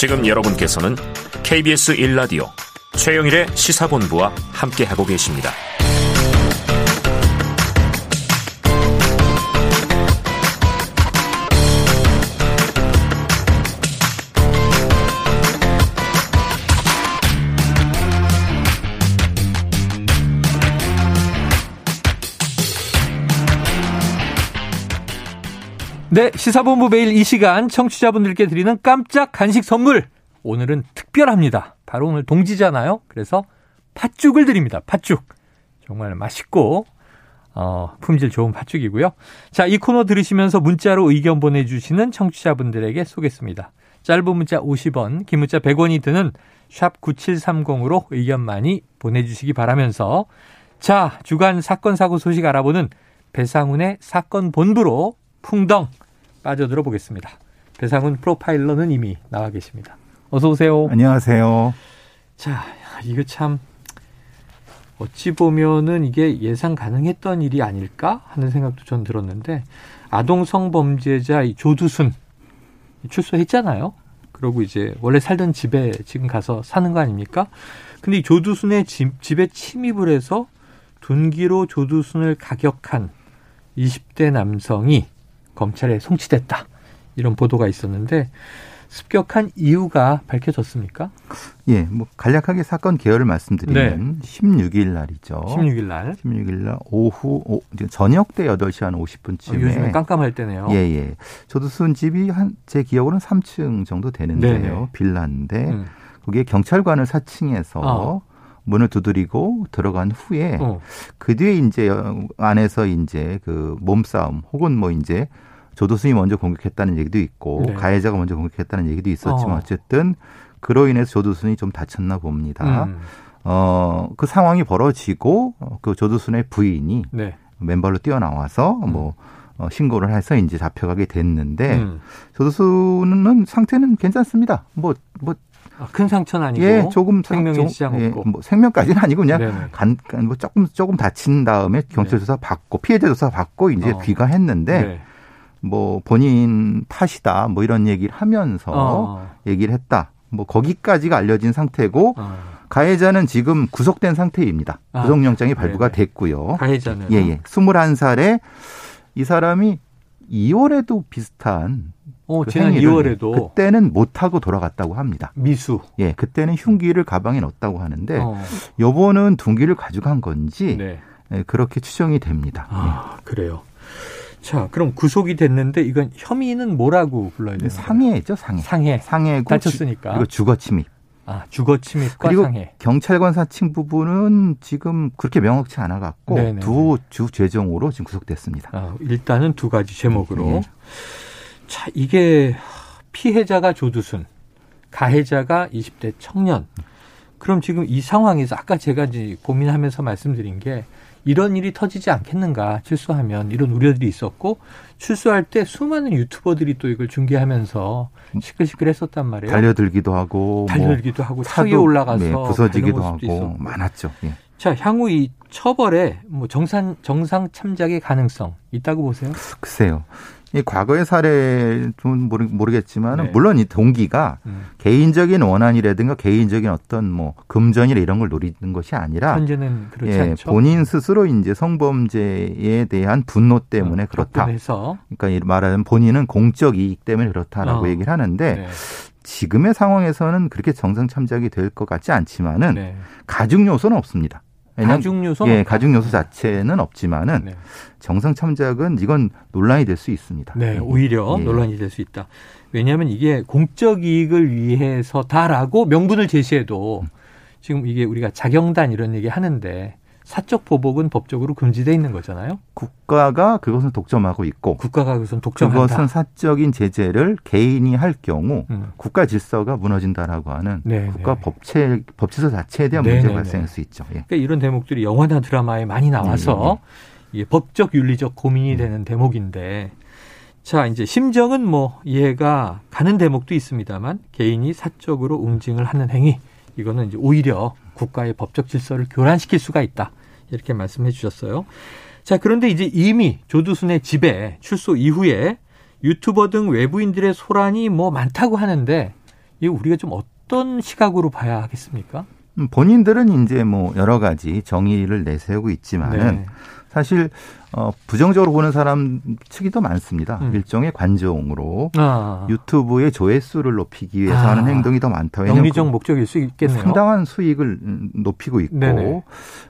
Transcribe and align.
지금 0.00 0.26
여러분께서는 0.26 0.96
KBS 1.42 1.94
1라디오 1.96 2.48
최영일의 2.92 3.48
시사본부와 3.54 4.34
함께하고 4.50 5.04
계십니다. 5.04 5.50
네, 26.12 26.32
시사본부 26.34 26.88
매일 26.88 27.12
이 27.16 27.22
시간 27.22 27.68
청취자분들께 27.68 28.46
드리는 28.46 28.76
깜짝 28.82 29.30
간식 29.30 29.62
선물. 29.62 30.08
오늘은 30.42 30.82
특별합니다. 30.96 31.76
바로 31.86 32.08
오늘 32.08 32.24
동지잖아요. 32.24 33.02
그래서 33.06 33.44
팥죽을 33.94 34.44
드립니다. 34.44 34.80
팥죽. 34.86 35.22
정말 35.86 36.16
맛있고 36.16 36.84
어, 37.54 37.94
품질 38.00 38.28
좋은 38.28 38.50
팥죽이고요. 38.50 39.12
자, 39.52 39.66
이 39.66 39.78
코너 39.78 40.02
들으시면서 40.04 40.58
문자로 40.58 41.12
의견 41.12 41.38
보내주시는 41.38 42.10
청취자분들에게 42.10 43.04
쏘겠습니다. 43.04 43.70
짧은 44.02 44.24
문자 44.36 44.58
50원, 44.58 45.26
긴 45.26 45.38
문자 45.38 45.60
100원이 45.60 46.02
드는 46.02 46.32
샵 46.68 47.00
9730으로 47.00 48.06
의견 48.10 48.40
많이 48.40 48.82
보내주시기 48.98 49.52
바라면서 49.52 50.26
자, 50.80 51.20
주간 51.22 51.60
사건 51.60 51.94
사고 51.94 52.18
소식 52.18 52.44
알아보는 52.44 52.88
배상훈의 53.32 53.98
사건 54.00 54.50
본부로 54.50 55.19
풍덩 55.42 55.88
빠져들어 56.42 56.82
보겠습니다. 56.82 57.30
배상훈 57.78 58.16
프로파일러는 58.16 58.90
이미 58.90 59.16
나와 59.28 59.50
계십니다. 59.50 59.96
어서 60.30 60.50
오세요. 60.50 60.86
안녕하세요. 60.90 61.74
자, 62.36 62.64
이거 63.04 63.22
참 63.22 63.58
어찌 64.98 65.32
보면은 65.32 66.04
이게 66.04 66.40
예상 66.40 66.74
가능했던 66.74 67.40
일이 67.42 67.62
아닐까 67.62 68.22
하는 68.26 68.50
생각도 68.50 68.84
전 68.84 69.02
들었는데 69.02 69.64
아동 70.10 70.44
성범죄자 70.44 71.42
조두순 71.56 72.12
출소했잖아요. 73.08 73.94
그러고 74.32 74.62
이제 74.62 74.94
원래 75.00 75.20
살던 75.20 75.52
집에 75.52 75.92
지금 76.04 76.26
가서 76.26 76.62
사는 76.62 76.92
거 76.92 77.00
아닙니까? 77.00 77.46
근데 78.00 78.18
이 78.18 78.22
조두순의 78.22 78.84
집, 78.84 79.22
집에 79.22 79.46
침입을 79.46 80.08
해서 80.08 80.46
둔기로 81.00 81.66
조두순을 81.66 82.36
가격한 82.36 83.10
20대 83.76 84.30
남성이 84.30 85.06
검찰에 85.64 85.98
송치됐다. 86.00 86.64
이런 87.16 87.36
보도가 87.36 87.68
있었는데 87.68 88.30
습격한 88.88 89.50
이유가 89.56 90.20
밝혀졌습니까? 90.26 91.10
예, 91.68 91.82
뭐 91.82 92.06
간략하게 92.16 92.62
사건 92.62 92.96
개요를 92.96 93.26
말씀드리면 93.26 94.18
네. 94.20 94.26
16일 94.26 94.88
날이죠. 94.88 95.42
16일 95.48 95.84
날. 95.84 96.14
16일 96.24 96.54
날 96.64 96.78
오후 96.90 97.42
오, 97.44 97.60
저녁 97.90 98.34
때 98.34 98.46
8시 98.46 98.84
한 98.84 98.94
50분쯤에 98.94 99.58
어, 99.58 99.60
요즘에 99.60 99.90
깜깜할 99.92 100.34
때네요. 100.34 100.68
예, 100.70 100.76
예. 100.76 101.14
조두순 101.46 101.92
집이 101.94 102.30
한 102.30 102.56
제 102.66 102.82
기억으로는 102.82 103.20
3층 103.20 103.84
정도 103.86 104.10
되는데요. 104.10 104.50
네네. 104.62 104.88
빌라인데 104.92 105.70
음. 105.70 105.84
거기에 106.24 106.44
경찰관을 106.44 107.04
사칭해서 107.06 107.80
어. 107.80 108.22
문을 108.64 108.88
두드리고 108.88 109.66
들어간 109.72 110.10
후에 110.10 110.56
어. 110.60 110.80
그 111.18 111.36
뒤에 111.36 111.54
이제 111.54 111.90
안에서 112.38 112.86
이제 112.86 113.38
그 113.44 113.76
몸싸움 113.80 114.42
혹은 114.52 114.76
뭐 114.76 114.90
이제 114.90 115.28
조도순이 115.74 116.14
먼저 116.14 116.36
공격했다는 116.36 116.98
얘기도 116.98 117.18
있고 117.18 117.62
네. 117.66 117.74
가해자가 117.74 118.16
먼저 118.16 118.36
공격했다는 118.36 118.88
얘기도 118.90 119.10
있었지만 119.10 119.58
어. 119.58 119.60
쨌든 119.60 120.14
그로 120.60 120.88
인해서 120.88 121.10
조도순이 121.10 121.56
좀 121.56 121.72
다쳤나 121.72 122.18
봅니다. 122.18 122.84
음. 122.84 122.98
어, 123.44 124.10
그 124.16 124.26
상황이 124.26 124.64
벌어지고 124.64 125.54
그 125.80 125.94
조도순의 125.94 126.44
부인이 126.50 127.04
네. 127.10 127.36
맨발로 127.58 127.98
뛰어나와서 127.98 128.80
음. 128.84 128.92
뭐 128.92 129.14
어, 129.58 129.68
신고를 129.70 130.10
해서 130.10 130.36
이제 130.36 130.56
잡혀가게 130.56 131.06
됐는데 131.06 131.76
음. 131.76 132.00
조도순은 132.34 133.44
상태는 133.46 133.96
괜찮습니다. 133.96 134.64
뭐 134.74 134.94
뭐. 135.20 135.34
아, 135.78 135.86
큰 135.92 136.08
상처는 136.08 136.48
아니고 136.48 136.62
예, 136.66 136.86
조금 136.92 137.22
생명에 137.22 137.66
지장 137.66 137.98
예, 137.98 138.08
없고 138.08 138.28
뭐 138.28 138.42
생명까지는 138.42 138.98
아니고 138.98 139.22
그냥 139.22 139.70
간, 139.72 139.96
뭐 140.26 140.36
조금 140.36 140.66
조금 140.74 140.94
다친 140.94 141.42
다음에 141.42 141.80
경찰 141.88 142.18
조사 142.18 142.36
받고 142.36 142.78
피해자 142.78 143.06
조사 143.06 143.30
받고 143.30 143.70
이제 143.70 143.92
어. 143.92 143.98
귀가했는데 143.98 144.82
네. 144.82 145.00
뭐 145.60 146.00
본인 146.04 146.84
탓이다 146.88 147.48
뭐 147.48 147.64
이런 147.64 147.86
얘기를 147.86 148.14
하면서 148.14 148.72
어. 148.74 149.30
얘기를 149.46 149.72
했다. 149.74 150.10
뭐 150.30 150.46
거기까지가 150.46 151.16
알려진 151.16 151.52
상태고 151.52 152.14
어. 152.16 152.38
가해자는 152.68 153.26
지금 153.26 153.66
구속된 153.66 154.14
상태입니다. 154.14 154.78
아, 154.92 155.02
구속영장이 155.02 155.54
발부가 155.54 155.88
네네. 155.88 156.06
됐고요. 156.06 156.56
가해자는 156.58 157.12
예, 157.12 157.16
예. 157.16 157.38
21살에 157.38 158.40
이 159.16 159.24
사람이 159.24 159.80
2월에도 160.30 161.02
비슷한 161.10 161.92
어, 162.28 162.44
그 162.44 162.50
지난 162.50 162.74
2월에도 162.74 163.48
그때는 163.48 163.92
못 163.92 164.22
하고 164.22 164.38
돌아갔다고 164.38 164.94
합니다. 164.94 165.32
미수. 165.34 165.80
예, 165.98 166.12
그때는 166.12 166.54
흉기를 166.54 167.02
가방에 167.02 167.40
넣었다고 167.40 167.80
하는데 167.80 168.18
어. 168.18 168.40
요번은 168.78 169.36
둔기를 169.36 169.74
가져간 169.74 170.20
건지 170.20 170.76
네. 170.78 171.00
예, 171.32 171.42
그렇게 171.42 171.80
추정이 171.80 172.20
됩니다. 172.20 172.68
아, 172.70 173.16
예. 173.18 173.22
그래요. 173.24 173.62
자, 174.42 174.68
그럼 174.70 174.94
구속이 174.94 175.36
됐는데 175.36 175.82
이건 175.82 176.10
혐의는 176.14 176.76
뭐라고 176.76 177.30
불러야 177.36 177.56
되나요? 177.56 177.68
상해죠, 177.68 178.36
상해. 178.36 178.62
상해. 178.62 178.98
상해고 178.98 179.48
다쳤으니까. 179.48 180.10
그리고 180.12 180.26
주거 180.26 180.56
침입. 180.56 180.86
아, 181.26 181.44
주거 181.50 181.76
침입과 181.78 182.28
그리고 182.28 182.44
상해. 182.44 182.72
경찰관 182.78 183.32
사칭 183.34 183.72
부분은 183.72 184.56
지금 184.60 185.10
그렇게 185.16 185.40
명확치 185.40 185.78
않아 185.80 186.00
갖고 186.00 186.36
두 186.60 186.98
주 187.10 187.28
죄정으로 187.30 187.90
지금 187.90 188.04
구속됐습니다. 188.06 188.70
아, 188.72 188.94
일단은 189.00 189.52
두 189.52 189.68
가지 189.68 189.96
제목으로. 189.96 190.44
네. 190.46 190.62
자, 191.68 191.88
이게 191.94 192.56
피해자가 193.12 193.72
조두순, 193.74 194.24
가해자가 194.90 195.68
20대 195.68 196.14
청년. 196.18 196.66
그럼 197.38 197.60
지금 197.60 197.84
이 197.86 198.00
상황에서 198.00 198.56
아까 198.56 198.76
제가 198.76 199.04
이제 199.04 199.36
고민하면서 199.42 200.02
말씀드린 200.02 200.58
게 200.58 200.84
이런 201.24 201.56
일이 201.56 201.72
터지지 201.72 202.10
않겠는가 202.10 202.80
출소하면 202.84 203.50
이런 203.50 203.70
우려들이 203.70 204.08
있었고 204.08 204.58
출소할 204.98 205.44
때 205.44 205.64
수많은 205.64 206.12
유튜버들이 206.12 206.78
또 206.78 206.88
이걸 206.88 207.08
중계하면서 207.08 208.10
시끌시끌했었단 208.40 209.26
말이에요. 209.26 209.52
달려들기도 209.52 210.14
하고 210.14 210.66
뭐 210.66 210.66
달려들기도 210.66 211.22
뭐 211.22 211.26
하고 211.28 211.42
차에 211.42 211.72
올라가서 211.74 212.24
네, 212.24 212.32
부서지기도 212.32 213.02
하고 213.02 213.18
있었고. 213.22 213.56
많았죠. 213.58 214.10
예. 214.24 214.34
자 214.56 214.74
향후 214.74 215.10
이 215.10 215.30
처벌에 215.48 216.20
뭐 216.26 216.46
정상 216.46 216.96
정상 217.02 217.48
참작의 217.50 218.00
가능성 218.00 218.54
있다고 218.72 219.02
보세요? 219.02 219.32
글쎄요. 219.60 220.04
이 220.52 220.62
과거의 220.62 221.04
사례 221.06 221.92
좀 221.96 222.28
모르겠지만 222.28 223.16
네. 223.18 223.30
물론 223.32 223.58
이 223.58 223.64
동기가 223.64 224.38
음. 224.46 224.64
개인적인 224.78 225.42
원한이라든가 225.42 226.16
개인적인 226.16 226.68
어떤 226.70 227.08
뭐 227.08 227.34
금전이나 227.46 228.00
이런 228.00 228.18
걸 228.18 228.28
노리는 228.30 228.72
것이 228.72 228.96
아니라 228.96 229.34
현재는 229.34 229.90
그렇지 229.90 230.12
예, 230.12 230.20
않죠. 230.22 230.50
본인 230.50 230.84
스스로 230.84 231.26
이제 231.26 231.54
성범죄에 231.54 232.86
대한 232.88 233.22
분노 233.24 233.60
때문에 233.60 234.04
어, 234.04 234.06
그렇다. 234.10 234.46
해서. 234.46 234.98
그러니까 235.16 235.46
말하자면 235.46 235.84
본인은 235.84 236.26
공적 236.26 236.76
이익 236.76 237.04
때문에 237.04 237.28
그렇다라고 237.28 237.84
어. 237.84 237.88
얘기를 237.88 238.12
하는데 238.12 238.54
네. 238.56 238.66
지금의 239.22 239.74
상황에서는 239.74 240.48
그렇게 240.48 240.72
정상 240.72 241.06
참작이 241.06 241.50
될 241.50 241.70
것 241.70 241.86
같지 241.88 242.10
않지만은 242.10 242.74
네. 242.74 242.96
가중 243.28 243.66
요소는 243.68 243.96
없습니다. 243.96 244.42
가중 244.86 245.24
요소 245.24 245.48
예, 245.48 245.62
가중 245.62 245.94
요소 245.94 246.10
자체는 246.10 246.80
없지만은 246.80 247.42
네. 247.44 247.56
정상 247.98 248.34
참작은 248.34 248.98
이건 249.00 249.30
논란이 249.52 249.84
될 249.84 249.96
수 249.96 250.10
있습니다. 250.10 250.54
네, 250.56 250.78
오히려 250.78 251.36
예. 251.38 251.44
논란이 251.44 251.76
될 251.78 251.90
수 251.90 252.00
있다. 252.00 252.26
왜냐하면 252.72 253.08
이게 253.08 253.42
공적 253.46 254.04
이익을 254.04 254.50
위해서다라고 254.54 255.86
명분을 255.86 256.28
제시해도 256.28 257.04
지금 257.60 257.86
이게 257.86 258.04
우리가 258.04 258.30
자경단 258.30 258.92
이런 258.92 259.14
얘기 259.14 259.28
하는데 259.28 259.96
사적 260.30 260.64
보복은 260.64 261.08
법적으로 261.08 261.54
금지돼 261.54 261.92
있는 261.92 262.12
거잖아요. 262.12 262.60
국가가 262.72 263.56
그것을 263.56 263.90
독점하고 263.90 264.44
있고 264.44 264.76
국가가 264.76 265.14
그것은 265.14 265.40
독점한다. 265.40 265.80
그것은 265.80 266.06
사적인 266.06 266.70
제재를 266.70 267.36
개인이 267.42 267.92
할 267.96 268.14
경우 268.22 268.64
음. 268.70 268.92
국가 268.96 269.26
질서가 269.26 269.76
무너진다라고 269.76 270.52
하는 270.52 270.82
네, 270.84 271.08
국가 271.08 271.34
네. 271.34 271.40
법체 271.40 272.02
법질서 272.16 272.50
자체에 272.50 272.88
대한 272.88 273.04
네, 273.04 273.14
문제가 273.14 273.32
네, 273.32 273.36
발생할 273.38 273.66
수 273.66 273.80
있죠. 273.80 274.04
예. 274.10 274.22
그러니까 274.28 274.36
이런 274.36 274.60
대목들이 274.60 275.02
영화나 275.02 275.40
드라마에 275.40 275.84
많이 275.84 276.10
나와서 276.10 276.78
예, 277.34 277.44
법적 277.44 277.92
윤리적 277.92 278.36
고민이 278.36 278.74
음. 278.74 278.76
되는 278.76 279.04
대목인데 279.04 279.90
자 280.62 280.86
이제 280.86 281.04
심정은 281.06 281.66
뭐 281.66 282.00
이해가 282.04 282.82
가는 282.92 283.18
대목도 283.18 283.52
있습니다만 283.52 284.20
개인이 284.30 284.72
사적으로 284.74 285.38
웅징을 285.38 285.82
하는 285.82 286.08
행위 286.08 286.38
이거는 286.76 287.08
이제 287.08 287.16
오히려 287.20 287.74
국가의 287.94 288.34
법적 288.34 288.68
질서를 288.68 289.06
교란시킬 289.10 289.58
수가 289.58 289.82
있다. 289.82 290.12
이렇게 290.50 290.72
말씀해 290.72 291.10
주셨어요. 291.10 291.64
자, 292.22 292.36
그런데 292.36 292.68
이제 292.68 292.84
이미 292.92 293.38
조두순의 293.48 294.00
집에 294.00 294.58
출소 294.60 294.96
이후에 294.96 295.58
유튜버 296.02 296.50
등 296.50 296.70
외부인들의 296.70 297.34
소란이 297.34 297.88
뭐 297.88 298.10
많다고 298.10 298.56
하는데 298.56 299.12
이 299.60 299.66
우리가 299.68 299.96
좀 299.96 300.10
어떤 300.12 300.80
시각으로 300.80 301.30
봐야 301.30 301.62
하겠습니까? 301.62 302.24
음, 302.58 302.68
본인들은 302.68 303.42
이제 303.42 303.64
뭐 303.64 303.92
여러 303.96 304.18
가지 304.18 304.62
정의를 304.62 305.24
내세우고 305.24 305.70
있지만은 305.70 306.36
네. 306.36 306.46
사실 306.88 307.30
어, 307.72 307.92
부정적으로 308.06 308.52
보는 308.52 308.72
사람 308.72 309.20
측이 309.48 309.70
더 309.70 309.80
많습니다. 309.80 310.38
음. 310.42 310.54
일종의 310.54 310.92
관종으로 310.92 311.92
아. 311.96 312.46
유튜브의 312.48 313.12
조회수를 313.12 313.74
높이기 313.74 314.22
위해서 314.22 314.38
아. 314.38 314.50
하는 314.50 314.66
행동이 314.66 314.98
더 314.98 315.08
많다. 315.08 315.46
영리적 315.46 315.86
그 315.86 315.90
목적일 315.90 316.26
수 316.26 316.38
있겠네요. 316.38 316.78
상당한 316.80 317.24
수익을 317.24 317.78
높이고 318.14 318.60
있고 318.60 318.76
네네. 318.76 319.22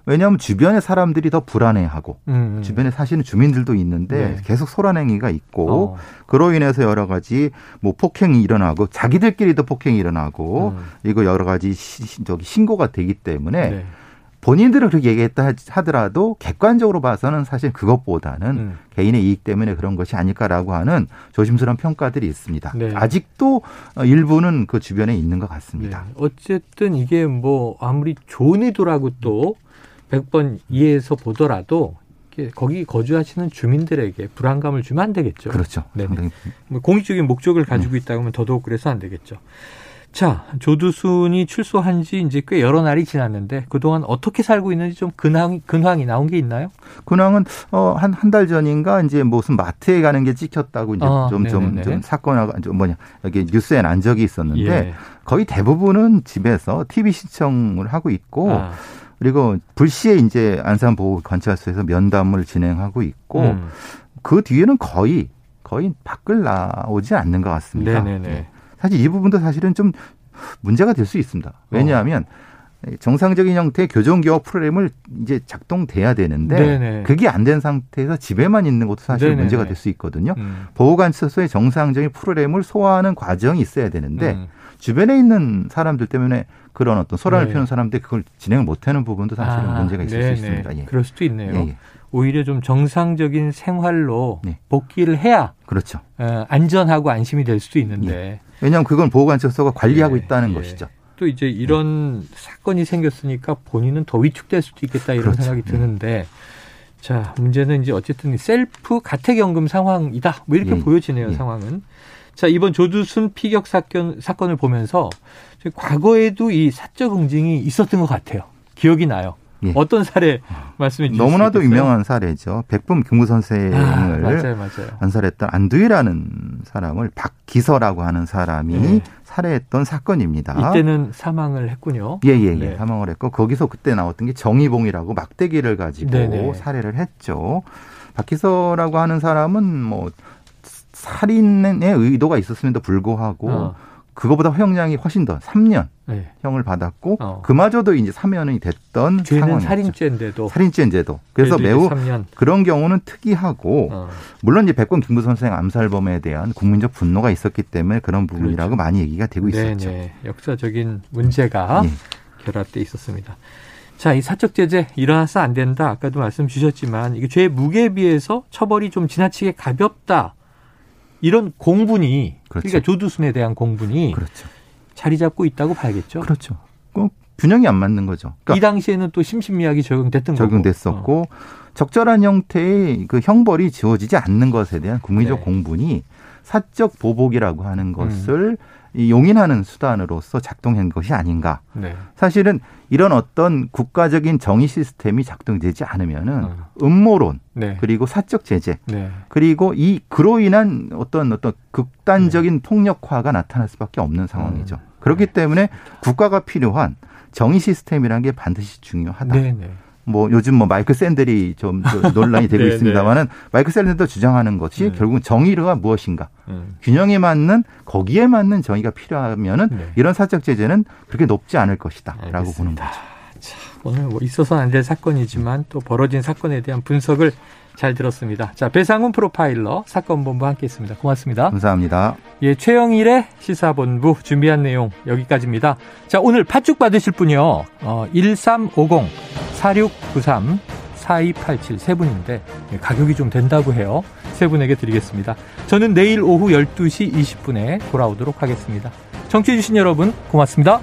왜냐하면 0.06 0.38
주변의 0.38 0.80
사람들이 0.80 1.28
더 1.30 1.40
불안해하고 1.40 2.18
음. 2.28 2.56
음. 2.58 2.62
주변에 2.62 2.90
사시는 2.90 3.22
주민들도 3.22 3.74
있는데 3.74 4.16
네. 4.16 4.36
계속 4.44 4.68
소란행위가 4.68 5.28
있고 5.30 5.70
어. 5.70 5.96
그로 6.26 6.54
인해서 6.54 6.82
여러 6.82 7.06
가지 7.06 7.50
뭐 7.80 7.92
폭행이 7.96 8.42
일어나고 8.42 8.86
자기들끼리도 8.86 9.64
폭행이 9.64 9.98
일어나고 9.98 10.74
음. 10.76 10.84
이거 11.04 11.24
여러 11.24 11.44
가지 11.44 11.74
시, 11.74 12.24
저기 12.24 12.44
신고가 12.44 12.88
되기 12.88 13.14
때문에 13.14 13.70
네. 13.70 13.84
본인들은 14.40 14.88
그렇게 14.88 15.10
얘기했다 15.10 15.52
하더라도 15.68 16.36
객관적으로 16.38 17.00
봐서는 17.00 17.44
사실 17.44 17.72
그것보다는 17.72 18.48
음. 18.50 18.78
개인의 18.94 19.22
이익 19.24 19.44
때문에 19.44 19.74
그런 19.74 19.96
것이 19.96 20.16
아닐까라고 20.16 20.74
하는 20.74 21.06
조심스러운 21.32 21.76
평가들이 21.76 22.26
있습니다. 22.26 22.72
네. 22.76 22.92
아직도 22.94 23.62
일부는 24.04 24.66
그 24.66 24.80
주변에 24.80 25.14
있는 25.14 25.38
것 25.38 25.48
같습니다. 25.48 26.04
네. 26.06 26.14
어쨌든 26.16 26.94
이게 26.94 27.26
뭐 27.26 27.76
아무리 27.80 28.14
좋은 28.26 28.62
의도라고 28.62 29.10
또 29.20 29.56
100번 30.10 30.58
이해해서 30.68 31.16
보더라도 31.16 31.96
거기 32.54 32.84
거주하시는 32.84 33.50
주민들에게 33.50 34.28
불안감을 34.28 34.82
주면 34.82 35.04
안 35.04 35.12
되겠죠. 35.12 35.50
그렇죠. 35.50 35.84
네. 35.92 36.06
뭐 36.68 36.80
공익적인 36.80 37.26
목적을 37.26 37.66
가지고 37.66 37.92
네. 37.92 37.98
있다고 37.98 38.20
하면 38.20 38.32
더더욱 38.32 38.62
그래서 38.62 38.88
안 38.88 38.98
되겠죠. 38.98 39.36
자, 40.12 40.44
조두순이 40.58 41.46
출소한 41.46 42.02
지 42.02 42.20
이제 42.20 42.42
꽤 42.46 42.60
여러 42.60 42.82
날이 42.82 43.04
지났는데 43.04 43.66
그동안 43.68 44.02
어떻게 44.04 44.42
살고 44.42 44.72
있는지 44.72 44.96
좀 44.96 45.10
근황, 45.14 45.60
근황이 45.66 46.04
나온 46.04 46.26
게 46.26 46.36
있나요? 46.38 46.68
근황은 47.04 47.44
어, 47.70 47.94
한, 47.96 48.12
한 48.12 48.30
달 48.30 48.46
전인가 48.48 49.02
이제 49.02 49.22
무슨 49.22 49.56
마트에 49.56 50.02
가는 50.02 50.22
게 50.24 50.34
찍혔다고 50.34 50.96
이제 50.96 51.06
아, 51.06 51.28
좀, 51.30 51.46
좀, 51.48 51.82
좀 51.82 52.02
사건이 52.02 52.62
좀 52.62 52.76
뭐냐, 52.76 52.96
여기 53.24 53.44
뉴스에 53.50 53.82
난 53.82 54.00
적이 54.00 54.24
있었는데 54.24 54.70
예. 54.70 54.94
거의 55.24 55.44
대부분은 55.44 56.22
집에서 56.24 56.84
TV 56.88 57.12
시청을 57.12 57.86
하고 57.88 58.10
있고 58.10 58.50
아. 58.52 58.72
그리고 59.20 59.56
불시에 59.74 60.14
이제 60.16 60.60
안산보호 60.64 61.20
관찰소에서 61.22 61.84
면담을 61.84 62.44
진행하고 62.44 63.02
있고 63.02 63.42
음. 63.42 63.68
그 64.22 64.42
뒤에는 64.42 64.78
거의 64.78 65.28
거의 65.62 65.92
밖을 66.02 66.42
나오지 66.42 67.14
않는 67.14 67.42
것 67.42 67.50
같습니다. 67.50 68.00
네네네. 68.02 68.28
네. 68.28 68.48
사실 68.80 69.00
이 69.00 69.08
부분도 69.08 69.38
사실은 69.38 69.74
좀 69.74 69.92
문제가 70.60 70.92
될 70.92 71.04
수 71.06 71.18
있습니다. 71.18 71.52
왜냐하면 71.70 72.24
어. 72.24 72.90
정상적인 72.98 73.54
형태의 73.54 73.88
교정기업 73.88 74.42
프로그램을 74.42 74.88
이제 75.20 75.40
작동돼야 75.44 76.14
되는데 76.14 76.56
네네. 76.56 77.02
그게 77.02 77.28
안 77.28 77.44
된 77.44 77.60
상태에서 77.60 78.16
집에만 78.16 78.64
있는 78.64 78.86
것도 78.88 79.00
사실 79.02 79.28
네네. 79.28 79.40
문제가 79.42 79.64
될 79.64 79.76
수 79.76 79.90
있거든요. 79.90 80.34
음. 80.38 80.66
보호관찰소의 80.74 81.50
정상적인 81.50 82.10
프로그램을 82.10 82.62
소화하는 82.62 83.14
과정이 83.14 83.60
있어야 83.60 83.90
되는데 83.90 84.32
음. 84.32 84.46
주변에 84.78 85.18
있는 85.18 85.68
사람들 85.70 86.06
때문에 86.06 86.46
그런 86.72 86.96
어떤 86.96 87.18
소란을 87.18 87.46
네. 87.48 87.52
피우는 87.52 87.66
사람들이 87.66 88.00
그걸 88.00 88.24
진행을 88.38 88.64
못하는 88.64 89.04
부분도 89.04 89.34
사실은 89.36 89.68
아, 89.68 89.78
문제가 89.80 90.02
있을 90.04 90.18
네네. 90.20 90.36
수 90.36 90.42
있습니다. 90.42 90.76
예. 90.78 90.84
그럴 90.86 91.04
수도 91.04 91.24
있네요. 91.24 91.52
예, 91.54 91.58
예. 91.68 91.76
오히려 92.12 92.44
좀 92.44 92.62
정상적인 92.62 93.52
생활로 93.52 94.40
네. 94.42 94.58
복귀를 94.70 95.18
해야 95.18 95.52
그렇죠. 95.66 96.00
어, 96.16 96.46
안전하고 96.48 97.10
안심이 97.10 97.44
될 97.44 97.60
수도 97.60 97.78
있는데 97.78 98.10
예. 98.14 98.40
왜냐하면 98.60 98.84
그건 98.84 99.10
보호관찰소가 99.10 99.72
관리하고 99.72 100.16
예, 100.16 100.22
있다는 100.22 100.50
예. 100.50 100.54
것이죠. 100.54 100.86
또 101.16 101.26
이제 101.26 101.46
이런 101.48 102.26
사건이 102.34 102.84
생겼으니까 102.84 103.56
본인은 103.66 104.04
더 104.04 104.18
위축될 104.18 104.62
수도 104.62 104.86
있겠다 104.86 105.12
이런 105.12 105.32
그렇죠. 105.32 105.42
생각이 105.42 105.62
드는데 105.62 106.26
자 107.00 107.34
문제는 107.36 107.82
이제 107.82 107.92
어쨌든 107.92 108.36
셀프 108.36 109.00
가택연금 109.00 109.68
상황이다 109.68 110.44
뭐 110.46 110.56
이렇게 110.56 110.76
예. 110.76 110.80
보여지네요 110.80 111.34
상황은. 111.34 111.82
자 112.34 112.46
이번 112.46 112.72
조두순 112.72 113.32
피격 113.34 113.66
사건 113.66 114.20
사건을 114.20 114.56
보면서 114.56 115.10
과거에도 115.74 116.50
이 116.50 116.70
사적 116.70 117.16
응징이 117.16 117.58
있었던 117.60 118.00
것 118.00 118.06
같아요. 118.06 118.44
기억이 118.74 119.06
나요. 119.06 119.34
예. 119.64 119.72
어떤 119.74 120.04
사례 120.04 120.40
말씀해 120.78 121.08
주시죠? 121.08 121.22
너무나도 121.22 121.62
유명한 121.62 122.04
사례죠. 122.04 122.64
백범 122.68 123.02
김구 123.02 123.26
선생을 123.26 123.74
아, 123.74 124.18
맞아요, 124.18 124.56
맞아요. 124.56 124.88
안살했던 125.00 125.48
안두희라는 125.52 126.60
사람을 126.64 127.10
박기서라고 127.14 128.02
하는 128.02 128.26
사람이 128.26 128.78
네. 128.78 129.00
살해했던 129.24 129.84
사건입니다. 129.84 130.70
이때는 130.70 131.10
사망을 131.12 131.70
했군요. 131.70 132.20
예, 132.24 132.30
예, 132.30 132.46
예. 132.46 132.54
네. 132.54 132.76
사망을 132.76 133.10
했고 133.10 133.30
거기서 133.30 133.66
그때 133.66 133.94
나왔던 133.94 134.26
게 134.26 134.32
정의봉이라고 134.32 135.14
막대기를 135.14 135.76
가지고 135.76 136.10
네네. 136.10 136.54
살해를 136.54 136.96
했죠. 136.96 137.62
박기서라고 138.14 138.98
하는 138.98 139.20
사람은 139.20 139.64
뭐 139.82 140.10
살인의 140.92 141.92
의도가 141.92 142.38
있었음에도 142.38 142.80
불구하고 142.80 143.50
어. 143.50 143.74
그거보다 144.20 144.50
형량이 144.50 144.96
훨씬 144.96 145.24
더 145.24 145.38
3년 145.38 145.88
네. 146.04 146.30
형을 146.42 146.62
받았고 146.62 147.16
어. 147.20 147.40
그마저도 147.42 147.94
이제 147.94 148.12
사면이 148.12 148.60
됐던 148.60 149.24
죄는 149.24 149.60
살인죄인데도 149.60 150.48
살인죄인데도 150.50 151.20
그래서 151.32 151.56
매우 151.56 151.88
3년. 151.88 152.26
그런 152.34 152.62
경우는 152.62 153.00
특이하고 153.06 153.88
어. 153.90 154.08
물론 154.42 154.64
이제 154.64 154.74
백권 154.74 155.00
김구 155.00 155.22
선생 155.22 155.54
암살범에 155.54 156.20
대한 156.20 156.52
국민적 156.52 156.92
분노가 156.92 157.30
있었기 157.30 157.62
때문에 157.62 158.00
그런 158.00 158.26
부분이라고 158.26 158.76
그렇죠. 158.76 158.76
많이 158.76 159.00
얘기가 159.00 159.26
되고 159.26 159.48
네네. 159.48 159.72
있었죠. 159.72 160.10
역사적인 160.26 161.00
문제가 161.08 161.80
네. 161.82 161.90
결합돼 162.44 162.78
있었습니다. 162.80 163.38
자, 163.96 164.12
이 164.12 164.20
사적 164.20 164.54
제재 164.54 164.86
일어나서 164.96 165.40
안 165.40 165.54
된다. 165.54 165.88
아까도 165.88 166.20
말씀 166.20 166.46
주셨지만 166.46 167.16
이게 167.16 167.26
죄 167.26 167.48
무게에 167.48 167.90
비해서 167.90 168.44
처벌이 168.50 168.90
좀 168.90 169.08
지나치게 169.08 169.52
가볍다. 169.52 170.34
이런 171.20 171.52
공분이 171.58 172.36
그렇죠. 172.48 172.68
그러니까 172.68 172.84
조두순에 172.84 173.32
대한 173.32 173.54
공분이 173.54 174.12
그렇죠. 174.14 174.48
자리 174.94 175.18
잡고 175.18 175.44
있다고 175.44 175.74
봐야겠죠. 175.74 176.20
그렇죠. 176.20 176.56
꼭 176.92 177.14
균형이 177.38 177.66
안 177.66 177.76
맞는 177.76 178.06
거죠. 178.06 178.34
그러니까 178.44 178.56
이 178.56 178.60
당시에는 178.60 179.10
또 179.12 179.22
심신미약이 179.22 179.82
적용됐던 179.82 180.36
적용됐었고. 180.36 181.20
어. 181.22 181.60
적절한 181.74 182.22
형태의 182.22 183.06
그 183.06 183.20
형벌이 183.22 183.70
지워지지 183.70 184.16
않는 184.16 184.50
것에 184.50 184.80
대한 184.80 185.00
국민적 185.00 185.38
네. 185.38 185.44
공분이 185.44 186.04
사적 186.42 186.98
보복이라고 186.98 187.62
하는 187.62 187.92
것을 187.92 188.50
음. 188.50 188.56
용인하는 188.96 189.62
수단으로서 189.62 190.40
작동한 190.40 190.88
것이 190.88 191.12
아닌가. 191.14 191.60
네. 191.72 191.96
사실은 192.16 192.60
이런 192.88 193.12
어떤 193.12 193.68
국가적인 193.68 194.38
정의 194.38 194.66
시스템이 194.66 195.24
작동되지 195.24 195.84
않으면은 195.84 196.44
어. 196.44 196.70
음모론 196.82 197.40
네. 197.52 197.76
그리고 197.80 198.06
사적 198.06 198.44
제재 198.44 198.78
네. 198.86 199.10
그리고 199.28 199.74
이 199.74 200.00
그로 200.08 200.40
인한 200.40 200.90
어떤 200.94 201.32
어떤 201.32 201.52
극단적인 201.70 202.54
네. 202.54 202.60
폭력화가 202.62 203.32
나타날 203.32 203.68
수밖에 203.68 204.00
없는 204.00 204.26
상황이죠. 204.26 204.76
음. 204.76 204.90
그렇기 205.00 205.26
네. 205.26 205.32
때문에 205.32 205.68
국가가 206.02 206.40
필요한 206.40 206.96
정의 207.32 207.60
시스템이라는 207.60 208.22
게 208.22 208.32
반드시 208.32 208.80
중요하다. 208.80 209.34
네, 210.10 210.12
뭐 210.12 210.30
요즘 210.30 210.54
뭐 210.56 210.66
마이클 210.66 210.94
샌들이 210.94 211.54
좀 211.56 211.82
논란이 212.14 212.48
되고 212.48 212.64
네, 212.64 212.74
있습니다만은 212.74 213.24
네. 213.24 213.28
마이클 213.52 213.72
샌들도 213.72 214.06
주장하는 214.06 214.58
것이 214.58 214.86
음. 214.86 214.92
결국 214.96 215.22
정의가 215.22 215.76
무엇인가 215.76 216.28
음. 216.48 216.76
균형에 216.82 217.18
맞는 217.18 217.64
거기에 217.84 218.26
맞는 218.26 218.62
정의가 218.62 218.90
필요하면은 218.90 219.68
네. 219.70 219.86
이런 219.96 220.12
사적 220.14 220.42
제재는 220.42 220.84
그렇게 221.08 221.26
높지 221.26 221.56
않을 221.58 221.76
것이다라고 221.76 222.52
보는 222.52 222.74
거죠. 222.74 222.90
자, 223.40 223.56
오늘 223.84 224.02
뭐 224.04 224.18
있어서는 224.22 224.62
안 224.64 224.70
될 224.70 224.82
사건이지만 224.82 225.64
또 225.68 225.78
벌어진 225.80 226.20
사건에 226.22 226.60
대한 226.60 226.82
분석을 226.82 227.32
잘 227.76 227.94
들었습니다. 227.94 228.52
자, 228.54 228.68
배상훈 228.68 229.10
프로파일러 229.12 229.84
사건 229.86 230.22
본부 230.22 230.44
함께 230.44 230.64
했습니다. 230.64 230.96
고맙습니다. 230.96 231.48
감사합니다. 231.48 232.16
예, 232.42 232.54
최영일의 232.54 233.26
시사본부 233.38 234.16
준비한 234.22 234.62
내용 234.64 234.90
여기까지입니다. 235.06 235.76
자, 236.06 236.20
오늘 236.20 236.44
팥죽 236.44 236.78
받으실 236.78 237.12
분이요. 237.14 237.64
어, 237.80 238.06
1350 238.12 239.08
4693 239.60 240.58
4287 240.94 241.78
세 241.78 241.94
분인데 241.94 242.42
예, 242.72 242.78
가격이 242.78 243.14
좀 243.14 243.30
된다고 243.30 243.74
해요. 243.74 244.02
세 244.32 244.46
분에게 244.46 244.74
드리겠습니다. 244.74 245.36
저는 245.66 245.92
내일 245.92 246.22
오후 246.22 246.48
12시 246.48 247.12
20분에 247.12 247.80
돌아오도록 247.90 248.42
하겠습니다. 248.42 248.90
청취해주신 249.28 249.76
여러분 249.76 250.12
고맙습니다. 250.30 250.80